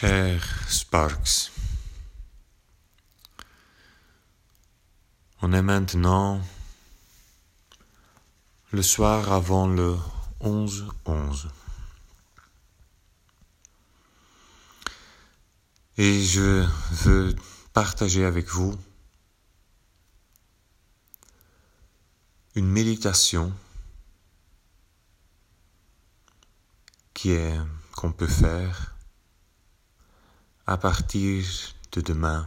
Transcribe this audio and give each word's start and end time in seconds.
Cher 0.00 0.40
Sparks, 0.68 1.50
on 5.42 5.52
est 5.52 5.60
maintenant 5.60 6.40
le 8.70 8.80
soir 8.80 9.32
avant 9.32 9.66
le 9.66 9.98
11-11. 10.40 11.48
Et 15.96 16.22
je 16.22 16.64
veux 17.04 17.34
partager 17.72 18.24
avec 18.24 18.50
vous 18.50 18.78
une 22.54 22.68
méditation 22.68 23.52
qui 27.14 27.32
est 27.32 27.58
qu'on 27.96 28.12
peut 28.12 28.28
faire 28.28 28.94
à 30.68 30.76
partir 30.76 31.46
de 31.92 32.02
demain, 32.02 32.46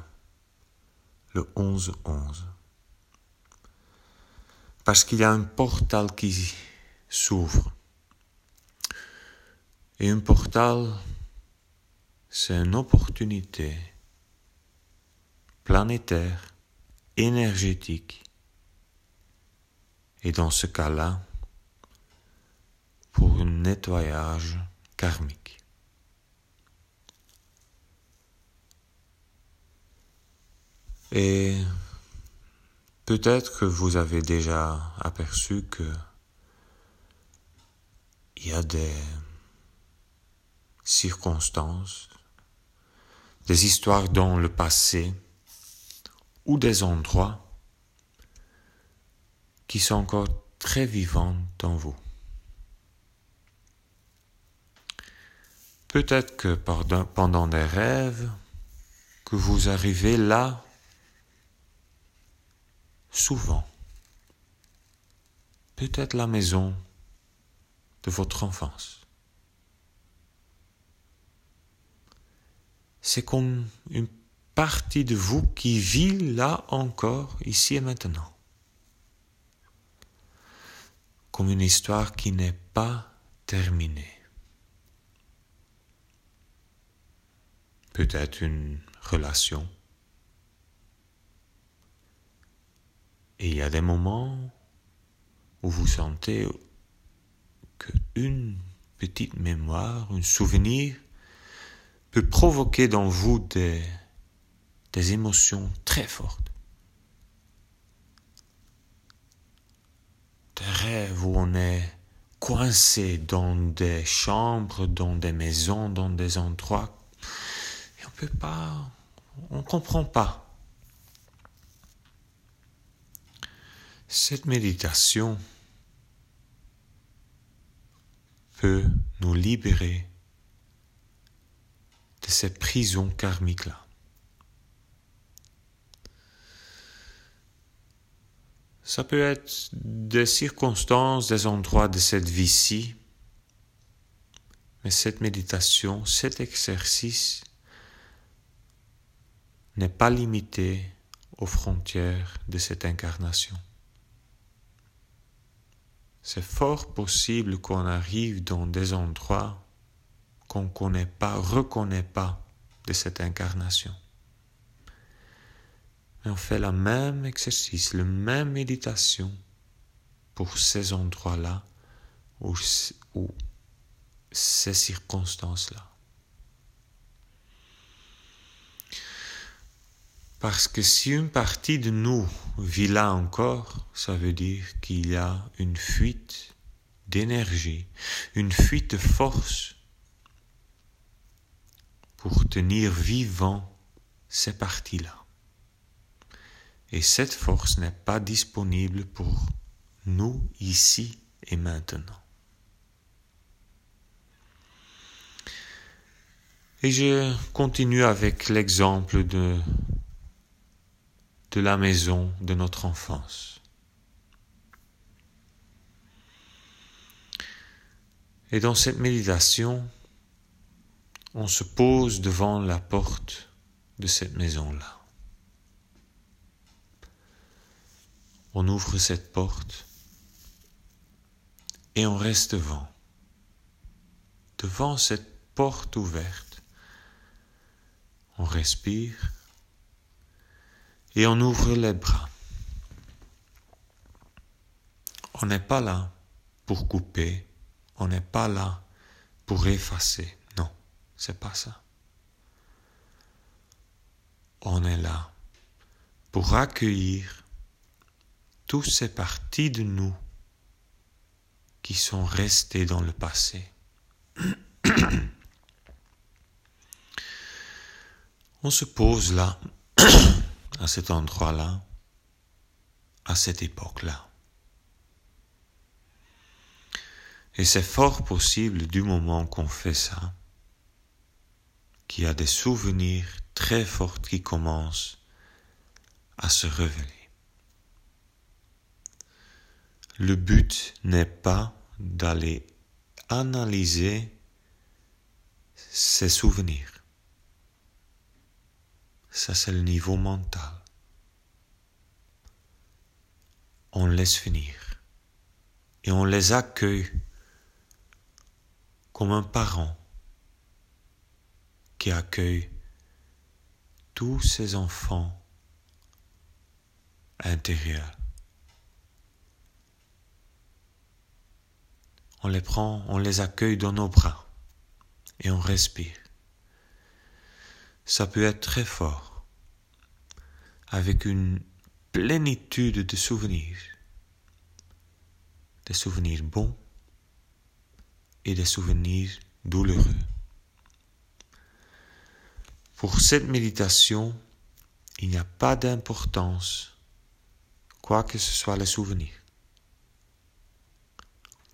le 1.33 1.41
11-11. 1.55 2.43
Parce 4.85 5.03
qu'il 5.03 5.17
y 5.17 5.23
a 5.23 5.31
un 5.31 5.41
portal 5.41 6.13
qui 6.13 6.53
s'ouvre. 7.09 7.73
Et 9.99 10.11
un 10.11 10.19
portal, 10.19 10.93
c'est 12.29 12.53
une 12.53 12.75
opportunité 12.75 13.75
planétaire, 15.63 16.53
énergétique. 17.17 18.23
Et 20.21 20.31
dans 20.31 20.51
ce 20.51 20.67
cas-là, 20.67 21.19
pour 23.13 23.41
un 23.41 23.45
nettoyage 23.45 24.59
karmique. 24.95 25.40
Et 31.11 31.57
peut-être 33.05 33.59
que 33.59 33.65
vous 33.65 33.97
avez 33.97 34.21
déjà 34.21 34.93
aperçu 34.99 35.63
que 35.63 35.83
il 38.37 38.47
y 38.47 38.53
a 38.53 38.63
des 38.63 38.93
circonstances, 40.83 42.09
des 43.45 43.65
histoires 43.65 44.09
dans 44.09 44.37
le 44.37 44.49
passé 44.49 45.13
ou 46.45 46.57
des 46.57 46.81
endroits 46.81 47.45
qui 49.67 49.79
sont 49.79 49.95
encore 49.95 50.27
très 50.59 50.85
vivants 50.85 51.35
dans 51.59 51.75
vous. 51.75 51.95
Peut-être 55.87 56.37
que 56.37 56.55
pendant 56.55 57.47
des 57.47 57.63
rêves, 57.63 58.29
que 59.25 59.35
vous 59.35 59.69
arrivez 59.69 60.17
là 60.17 60.63
souvent. 63.11 63.67
Peut-être 65.75 66.13
la 66.13 66.27
maison 66.27 66.75
de 68.03 68.11
votre 68.11 68.43
enfance. 68.43 69.01
C'est 73.01 73.23
comme 73.23 73.67
une 73.89 74.07
partie 74.55 75.03
de 75.05 75.15
vous 75.15 75.45
qui 75.47 75.79
vit 75.79 76.17
là 76.33 76.63
encore, 76.69 77.37
ici 77.45 77.75
et 77.75 77.81
maintenant. 77.81 78.31
Comme 81.31 81.49
une 81.49 81.61
histoire 81.61 82.15
qui 82.15 82.31
n'est 82.31 82.57
pas 82.73 83.11
terminée. 83.45 84.21
Peut-être 87.93 88.41
une 88.41 88.79
relation 89.01 89.67
Et 93.41 93.49
il 93.49 93.55
y 93.55 93.61
a 93.63 93.71
des 93.71 93.81
moments 93.81 94.37
où 95.63 95.69
vous 95.71 95.87
sentez 95.87 96.47
qu'une 97.79 98.55
petite 98.99 99.35
mémoire, 99.35 100.07
un 100.11 100.21
souvenir 100.21 100.95
peut 102.11 102.27
provoquer 102.27 102.87
dans 102.87 103.07
vous 103.07 103.39
des, 103.39 103.81
émotions 105.11 105.71
très 105.85 106.03
fortes. 106.03 106.51
Des 110.57 110.65
rêves 110.65 111.25
où 111.25 111.33
on 111.35 111.55
est 111.55 111.81
coincé 112.39 113.17
dans 113.17 113.55
des 113.55 114.05
chambres, 114.05 114.85
dans 114.85 115.15
des 115.15 115.31
maisons, 115.31 115.89
dans 115.89 116.11
des 116.11 116.37
endroits. 116.37 116.95
Et 117.99 118.05
on 118.05 118.11
peut 118.11 118.27
pas, 118.27 118.87
on 119.49 119.63
comprend 119.63 120.05
pas. 120.05 120.40
Cette 124.13 124.45
méditation 124.45 125.39
peut 128.57 128.83
nous 129.21 129.33
libérer 129.33 130.05
de 132.21 132.27
cette 132.29 132.59
prison 132.59 133.09
karmique-là. 133.09 133.85
Ça 138.83 139.05
peut 139.05 139.21
être 139.21 139.69
des 139.71 140.25
circonstances, 140.25 141.29
des 141.29 141.47
endroits 141.47 141.87
de 141.87 141.97
cette 141.97 142.27
vie-ci, 142.27 142.95
mais 144.83 144.91
cette 144.91 145.21
méditation, 145.21 146.03
cet 146.03 146.41
exercice 146.41 147.45
n'est 149.77 149.87
pas 149.87 150.09
limité 150.09 150.83
aux 151.37 151.45
frontières 151.45 152.35
de 152.49 152.57
cette 152.57 152.83
incarnation. 152.83 153.55
C'est 156.23 156.43
fort 156.43 156.93
possible 156.93 157.57
qu'on 157.57 157.85
arrive 157.85 158.43
dans 158.43 158.67
des 158.67 158.93
endroits 158.93 159.65
qu'on 160.47 160.63
ne 160.63 160.69
connaît 160.69 161.05
pas, 161.05 161.35
reconnaît 161.35 162.03
pas 162.03 162.45
de 162.85 162.93
cette 162.93 163.21
incarnation. 163.21 163.95
Mais 166.23 166.31
on 166.31 166.35
fait 166.35 166.59
le 166.59 166.71
même 166.71 167.25
exercice, 167.25 167.93
la 167.93 168.03
même 168.03 168.51
méditation 168.51 169.31
pour 170.35 170.57
ces 170.57 170.93
endroits-là 170.93 171.63
ou 172.41 172.55
ces 174.31 174.73
circonstances-là. 174.73 175.90
Parce 180.41 180.67
que 180.67 180.81
si 180.81 181.11
une 181.11 181.29
partie 181.29 181.77
de 181.77 181.91
nous 181.91 182.27
vit 182.57 182.87
là 182.87 183.13
encore, 183.13 183.87
ça 183.93 184.15
veut 184.15 184.33
dire 184.33 184.65
qu'il 184.81 185.11
y 185.11 185.15
a 185.15 185.47
une 185.59 185.77
fuite 185.77 186.55
d'énergie, 187.07 187.85
une 188.33 188.51
fuite 188.51 188.91
de 188.91 188.97
force 188.97 189.75
pour 192.17 192.49
tenir 192.49 192.91
vivant 192.91 193.77
ces 194.29 194.57
parties-là. 194.57 195.15
Et 196.91 197.03
cette 197.03 197.33
force 197.33 197.77
n'est 197.77 197.91
pas 197.91 198.19
disponible 198.19 199.05
pour 199.05 199.45
nous 200.07 200.49
ici 200.59 201.19
et 201.43 201.55
maintenant. 201.55 202.19
Et 206.81 206.91
je 206.91 207.31
continue 207.53 208.03
avec 208.03 208.49
l'exemple 208.49 209.23
de 209.23 209.55
de 211.51 211.59
la 211.59 211.77
maison 211.77 212.33
de 212.41 212.53
notre 212.53 212.85
enfance. 212.85 213.61
Et 218.51 218.59
dans 218.59 218.75
cette 218.75 218.99
méditation, 218.99 219.87
on 221.33 221.47
se 221.47 221.63
pose 221.63 222.21
devant 222.21 222.59
la 222.59 222.79
porte 222.79 223.49
de 223.99 224.07
cette 224.07 224.35
maison-là. 224.35 224.99
On 228.53 228.67
ouvre 228.67 228.97
cette 228.97 229.31
porte 229.31 229.85
et 231.95 232.05
on 232.05 232.17
reste 232.17 232.55
devant. 232.55 232.89
Devant 234.57 234.97
cette 234.97 235.53
porte 235.55 235.95
ouverte, 235.95 236.61
on 238.37 238.43
respire 238.43 239.31
et 241.15 241.27
on 241.27 241.39
ouvre 241.39 241.73
les 241.75 241.93
bras. 241.93 242.29
On 245.35 245.45
n'est 245.45 245.59
pas 245.59 245.81
là 245.81 246.11
pour 246.65 246.87
couper, 246.87 247.47
on 247.97 248.07
n'est 248.07 248.21
pas 248.21 248.47
là 248.47 248.83
pour 249.45 249.67
effacer. 249.67 250.37
Non, 250.57 250.69
c'est 251.17 251.39
pas 251.39 251.53
ça. 251.53 251.81
On 254.61 254.83
est 254.83 254.97
là 254.97 255.31
pour 256.31 256.53
accueillir 256.55 257.43
toutes 258.67 258.89
ces 258.89 259.09
parties 259.09 259.71
de 259.71 259.83
nous 259.83 260.15
qui 261.81 261.93
sont 261.93 262.23
restées 262.23 262.85
dans 262.85 263.01
le 263.01 263.11
passé. 263.11 263.69
On 268.63 268.69
se 268.69 268.85
pose 268.85 269.33
là, 269.33 269.59
à 270.81 270.87
cet 270.87 271.11
endroit-là, 271.11 271.85
à 273.25 273.35
cette 273.35 273.61
époque-là. 273.61 274.27
Et 277.55 277.65
c'est 277.65 277.83
fort 277.83 278.23
possible 278.23 278.87
du 278.87 279.03
moment 279.03 279.45
qu'on 279.45 279.67
fait 279.67 279.93
ça, 279.93 280.33
qu'il 282.07 282.23
y 282.23 282.27
a 282.27 282.33
des 282.33 282.47
souvenirs 282.47 283.27
très 283.53 283.85
forts 283.85 284.21
qui 284.21 284.41
commencent 284.41 285.19
à 286.39 286.49
se 286.49 286.65
révéler. 286.65 287.29
Le 290.17 290.35
but 290.35 290.95
n'est 291.03 291.25
pas 291.25 291.75
d'aller 291.99 292.65
analyser 293.29 294.35
ces 295.75 296.29
souvenirs. 296.29 297.00
Ça, 299.31 299.55
c'est 299.55 299.71
le 299.71 299.81
niveau 299.81 300.17
mental. 300.17 300.73
On 303.93 304.05
laisse 304.05 304.35
finir. 304.35 304.75
Et 306.03 306.11
on 306.11 306.25
les 306.25 306.51
accueille 306.51 307.09
comme 309.13 309.31
un 309.31 309.43
parent 309.43 309.97
qui 311.97 312.11
accueille 312.11 312.69
tous 314.13 314.41
ses 314.41 314.75
enfants 314.75 315.41
intérieurs. 317.39 318.17
On 322.43 322.47
les 322.49 322.61
prend, 322.61 323.05
on 323.07 323.17
les 323.17 323.39
accueille 323.39 323.77
dans 323.77 323.93
nos 323.93 324.09
bras 324.09 324.45
et 325.39 325.51
on 325.51 325.59
respire 325.59 326.20
ça 328.11 328.27
peut 328.27 328.43
être 328.43 328.59
très 328.59 328.83
fort, 328.83 329.45
avec 330.89 331.23
une 331.23 331.61
plénitude 332.11 333.05
de 333.05 333.15
souvenirs, 333.15 333.77
des 335.85 335.93
souvenirs 335.93 336.43
bons 336.43 336.75
et 338.43 338.53
des 338.53 338.65
souvenirs 338.65 339.31
douloureux. 339.63 340.23
Pour 342.97 343.21
cette 343.21 343.47
méditation, 343.47 344.37
il 345.19 345.29
n'y 345.29 345.37
a 345.37 345.45
pas 345.45 345.77
d'importance, 345.77 346.97
quoi 348.01 348.25
que 348.25 348.37
ce 348.37 348.51
soit 348.51 348.75
les 348.75 348.85
souvenirs. 348.85 349.39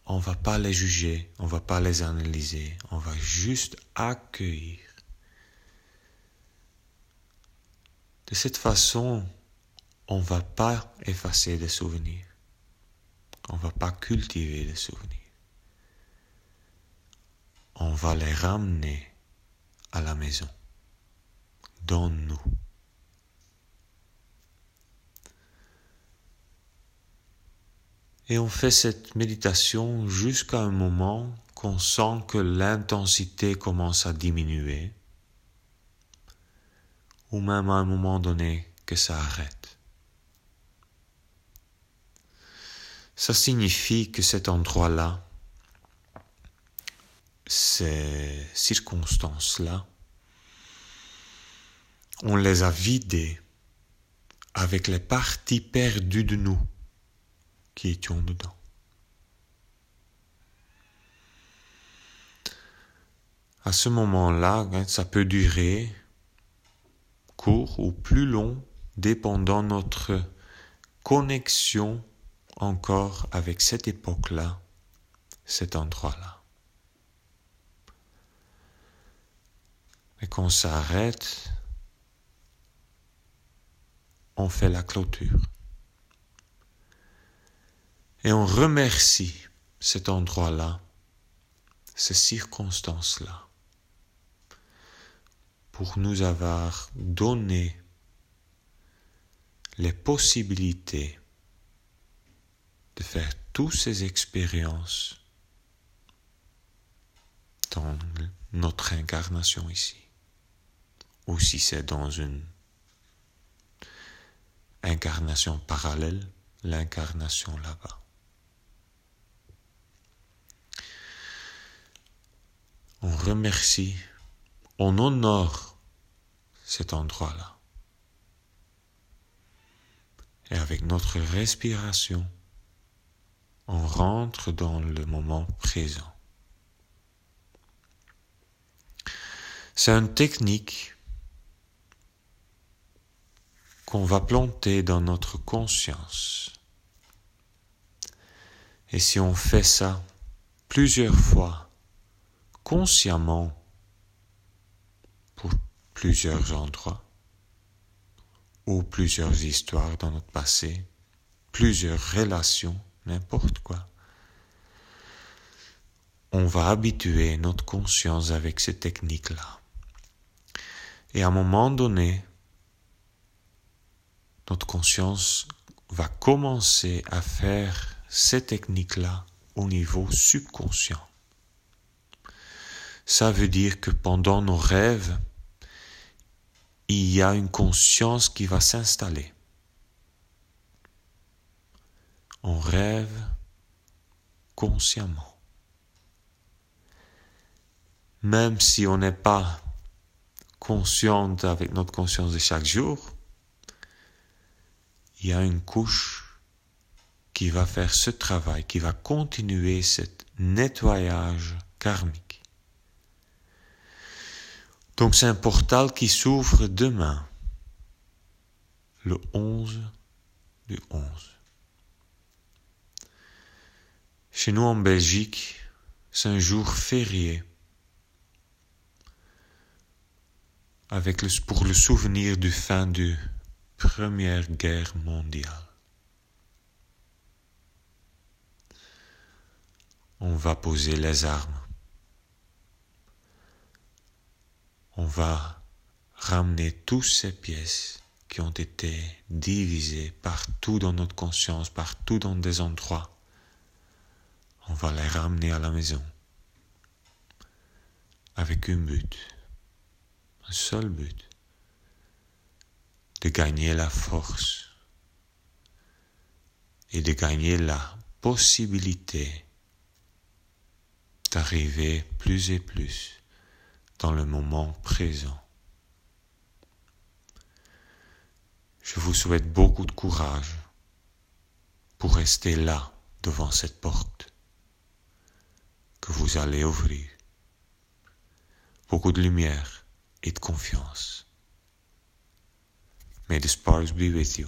On 0.06 0.18
ne 0.18 0.24
va 0.24 0.36
pas 0.36 0.60
les 0.60 0.72
juger, 0.72 1.32
on 1.40 1.46
ne 1.46 1.50
va 1.50 1.62
pas 1.62 1.82
les 1.82 2.04
analyser, 2.04 2.78
on 2.92 3.00
va 3.00 3.18
juste 3.18 3.76
accueillir. 3.96 4.87
De 8.28 8.36
cette 8.36 8.58
façon, 8.58 9.26
on 10.08 10.20
ne 10.20 10.24
va 10.24 10.42
pas 10.42 10.94
effacer 11.06 11.58
des 11.58 11.70
souvenirs. 11.70 12.26
On 13.50 13.56
ne 13.56 13.62
va 13.62 13.72
pas 13.72 13.92
cultiver 13.92 14.66
des 14.66 14.76
souvenirs. 14.76 15.18
On 17.76 17.94
va 17.94 18.16
les 18.16 18.34
ramener 18.34 19.08
à 19.92 20.02
la 20.02 20.16
maison, 20.16 20.50
dans 21.84 22.10
nous. 22.10 22.42
Et 28.30 28.38
on 28.38 28.50
fait 28.50 28.72
cette 28.72 29.16
méditation 29.16 30.10
jusqu'à 30.10 30.60
un 30.60 30.72
moment 30.72 31.34
qu'on 31.56 31.80
sent 31.80 32.24
que 32.28 32.38
l'intensité 32.38 33.56
commence 33.56 34.06
à 34.06 34.12
diminuer 34.12 34.92
ou 37.32 37.40
même 37.40 37.70
à 37.70 37.74
un 37.74 37.86
moment 37.86 38.20
donné 38.20 38.72
que 38.86 38.96
ça 38.96 39.18
arrête. 39.18 39.78
Ça 43.16 43.34
signifie 43.34 44.12
que 44.12 44.22
cet 44.22 44.48
endroit-là, 44.48 45.28
ces 47.48 48.48
circonstances-là, 48.54 49.86
on 52.24 52.36
les 52.36 52.64
a 52.64 52.72
vidées 52.72 53.40
avec 54.54 54.88
les 54.88 55.00
parties 55.00 55.62
perdues 55.62 56.24
de 56.24 56.36
nous 56.36 56.60
qui 57.76 57.90
étions 57.90 58.22
dedans. 58.22 58.56
À 63.66 63.72
ce 63.72 63.90
moment-là, 63.90 64.68
hein, 64.72 64.88
ça 64.88 65.06
peut 65.06 65.26
durer 65.26 65.94
ou 67.48 67.92
plus 67.92 68.26
long, 68.26 68.64
dépendant 68.98 69.64
notre 69.64 70.22
connexion 71.04 72.04
encore 72.58 73.28
avec 73.32 73.62
cette 73.62 73.88
époque-là, 73.88 74.60
cet 75.46 75.76
endroit-là. 75.76 76.42
Et 80.22 80.28
quand 80.28 80.50
ça 80.50 80.78
arrête, 80.78 81.52
on 84.36 84.50
fait 84.50 84.70
la 84.70 84.84
clôture. 84.84 85.40
Et 88.24 88.32
on 88.34 88.46
remercie 88.46 89.48
cet 89.80 90.10
endroit-là, 90.10 90.82
ces 91.96 92.16
circonstances-là 92.16 93.47
pour 95.78 96.00
nous 96.00 96.24
avoir 96.24 96.90
donné 96.96 97.80
les 99.78 99.94
possibilités 99.94 101.20
de 102.96 103.04
faire 103.04 103.32
toutes 103.54 103.76
ces 103.76 104.04
expériences 104.04 105.22
dans 107.70 107.96
notre 108.54 108.94
incarnation 108.94 109.70
ici, 109.70 109.98
ou 111.28 111.40
si 111.40 111.60
c'est 111.60 111.84
dans 111.84 112.10
une 112.10 112.44
incarnation 114.82 115.60
parallèle, 115.60 116.28
l'incarnation 116.64 117.56
là-bas. 117.60 118.02
On 123.04 123.16
remercie 123.16 123.96
on 124.80 125.00
honore 125.00 125.67
cet 126.68 126.92
endroit-là. 126.92 127.56
Et 130.52 130.56
avec 130.56 130.82
notre 130.82 131.18
respiration, 131.18 132.28
on 133.68 133.88
rentre 133.88 134.52
dans 134.52 134.82
le 134.82 135.06
moment 135.06 135.46
présent. 135.60 136.14
C'est 139.76 139.94
une 139.94 140.14
technique 140.14 140.94
qu'on 143.86 144.04
va 144.04 144.20
planter 144.20 144.84
dans 144.84 145.00
notre 145.00 145.38
conscience. 145.38 146.52
Et 148.92 149.00
si 149.00 149.22
on 149.22 149.34
fait 149.34 149.64
ça 149.64 150.04
plusieurs 150.68 151.16
fois, 151.16 151.70
consciemment, 152.66 153.57
plusieurs 155.98 156.54
endroits 156.54 157.04
ou 158.68 158.84
plusieurs 158.84 159.44
histoires 159.44 159.98
dans 159.98 160.12
notre 160.12 160.28
passé, 160.28 160.86
plusieurs 161.52 162.12
relations, 162.12 162.80
n'importe 163.08 163.58
quoi. 163.60 163.88
On 166.32 166.46
va 166.46 166.70
habituer 166.70 167.38
notre 167.38 167.66
conscience 167.66 168.30
avec 168.30 168.60
ces 168.60 168.78
techniques-là. 168.78 169.60
Et 171.16 171.24
à 171.24 171.30
un 171.30 171.32
moment 171.32 171.72
donné, 171.72 172.24
notre 174.52 174.68
conscience 174.68 175.48
va 175.90 176.08
commencer 176.08 177.04
à 177.10 177.24
faire 177.24 177.96
ces 178.08 178.46
techniques-là 178.46 179.26
au 179.56 179.66
niveau 179.66 180.08
subconscient. 180.12 181.02
Ça 183.08 183.32
veut 183.32 183.48
dire 183.48 183.82
que 183.82 183.90
pendant 183.90 184.44
nos 184.44 184.58
rêves, 184.58 185.18
il 186.88 187.12
y 187.14 187.22
a 187.22 187.34
une 187.34 187.50
conscience 187.50 188.30
qui 188.30 188.46
va 188.46 188.62
s'installer. 188.62 189.34
On 192.44 192.60
rêve 192.60 193.24
consciemment. 194.56 195.38
Même 198.24 198.60
si 198.60 198.88
on 198.88 198.98
n'est 198.98 199.12
pas 199.12 199.62
consciente 200.60 201.44
avec 201.44 201.72
notre 201.74 201.92
conscience 201.92 202.34
de 202.34 202.40
chaque 202.40 202.66
jour, 202.66 203.14
il 205.22 205.30
y 205.30 205.34
a 205.34 205.42
une 205.44 205.62
couche 205.62 206.40
qui 207.34 207.50
va 207.50 207.66
faire 207.66 207.94
ce 207.94 208.10
travail, 208.10 208.64
qui 208.64 208.80
va 208.80 208.94
continuer 208.94 209.82
ce 209.82 210.02
nettoyage 210.40 211.56
karmique. 211.80 212.27
Donc 214.98 215.14
c'est 215.14 215.28
un 215.28 215.36
portal 215.36 215.94
qui 215.94 216.08
s'ouvre 216.08 216.68
demain, 216.68 217.24
le 219.04 219.20
11 219.34 219.80
du 220.68 220.80
11. 220.90 221.04
Chez 224.32 224.52
nous 224.52 224.64
en 224.64 224.76
Belgique, 224.76 225.56
c'est 226.12 226.30
un 226.30 226.40
jour 226.40 226.74
férié 226.74 227.44
avec 230.90 231.24
pour 231.46 231.64
le 231.64 231.76
souvenir 231.76 232.38
du 232.38 232.52
fin 232.52 232.88
de 232.88 233.14
Première 233.78 234.50
Guerre 234.50 234.96
mondiale. 234.98 235.68
On 240.20 240.36
va 240.36 240.56
poser 240.56 240.96
les 240.96 241.26
armes. 241.26 241.67
On 245.00 245.06
va 245.06 245.62
ramener 246.16 246.72
toutes 246.72 247.06
ces 247.06 247.32
pièces 247.32 248.02
qui 248.28 248.42
ont 248.42 248.50
été 248.50 249.00
divisées 249.30 250.12
partout 250.24 250.80
dans 250.80 250.92
notre 250.92 251.14
conscience, 251.14 251.70
partout 251.70 252.18
dans 252.18 252.36
des 252.36 252.62
endroits. 252.62 253.16
On 254.68 254.74
va 254.74 254.92
les 254.92 255.08
ramener 255.08 255.52
à 255.52 255.60
la 255.60 255.70
maison. 255.70 256.04
Avec 258.36 258.70
un 258.70 258.78
but. 258.78 259.16
Un 260.50 260.52
seul 260.52 260.90
but, 260.90 261.30
de 263.22 263.30
gagner 263.30 263.76
la 263.76 263.90
force. 263.90 264.66
Et 266.92 267.02
de 267.02 267.14
gagner 267.14 267.58
la 267.58 267.98
possibilité 268.22 269.46
d'arriver 271.32 272.04
plus 272.18 272.50
et 272.50 272.60
plus 272.60 273.17
dans 274.00 274.12
le 274.12 274.26
moment 274.26 274.74
présent. 274.84 275.40
Je 278.84 279.00
vous 279.00 279.14
souhaite 279.14 279.52
beaucoup 279.52 279.86
de 279.86 279.92
courage 279.92 280.56
pour 281.98 282.16
rester 282.16 282.56
là 282.56 282.94
devant 283.24 283.52
cette 283.52 283.82
porte 283.82 284.34
que 286.00 286.12
vous 286.12 286.38
allez 286.38 286.64
ouvrir. 286.64 287.06
Beaucoup 288.90 289.12
de 289.12 289.22
lumière 289.22 289.86
et 290.24 290.32
de 290.32 290.40
confiance. 290.40 291.26
May 293.30 293.42
the 293.42 293.48
sparks 293.48 293.92
be 293.94 294.14
with 294.14 294.38
you. 294.38 294.48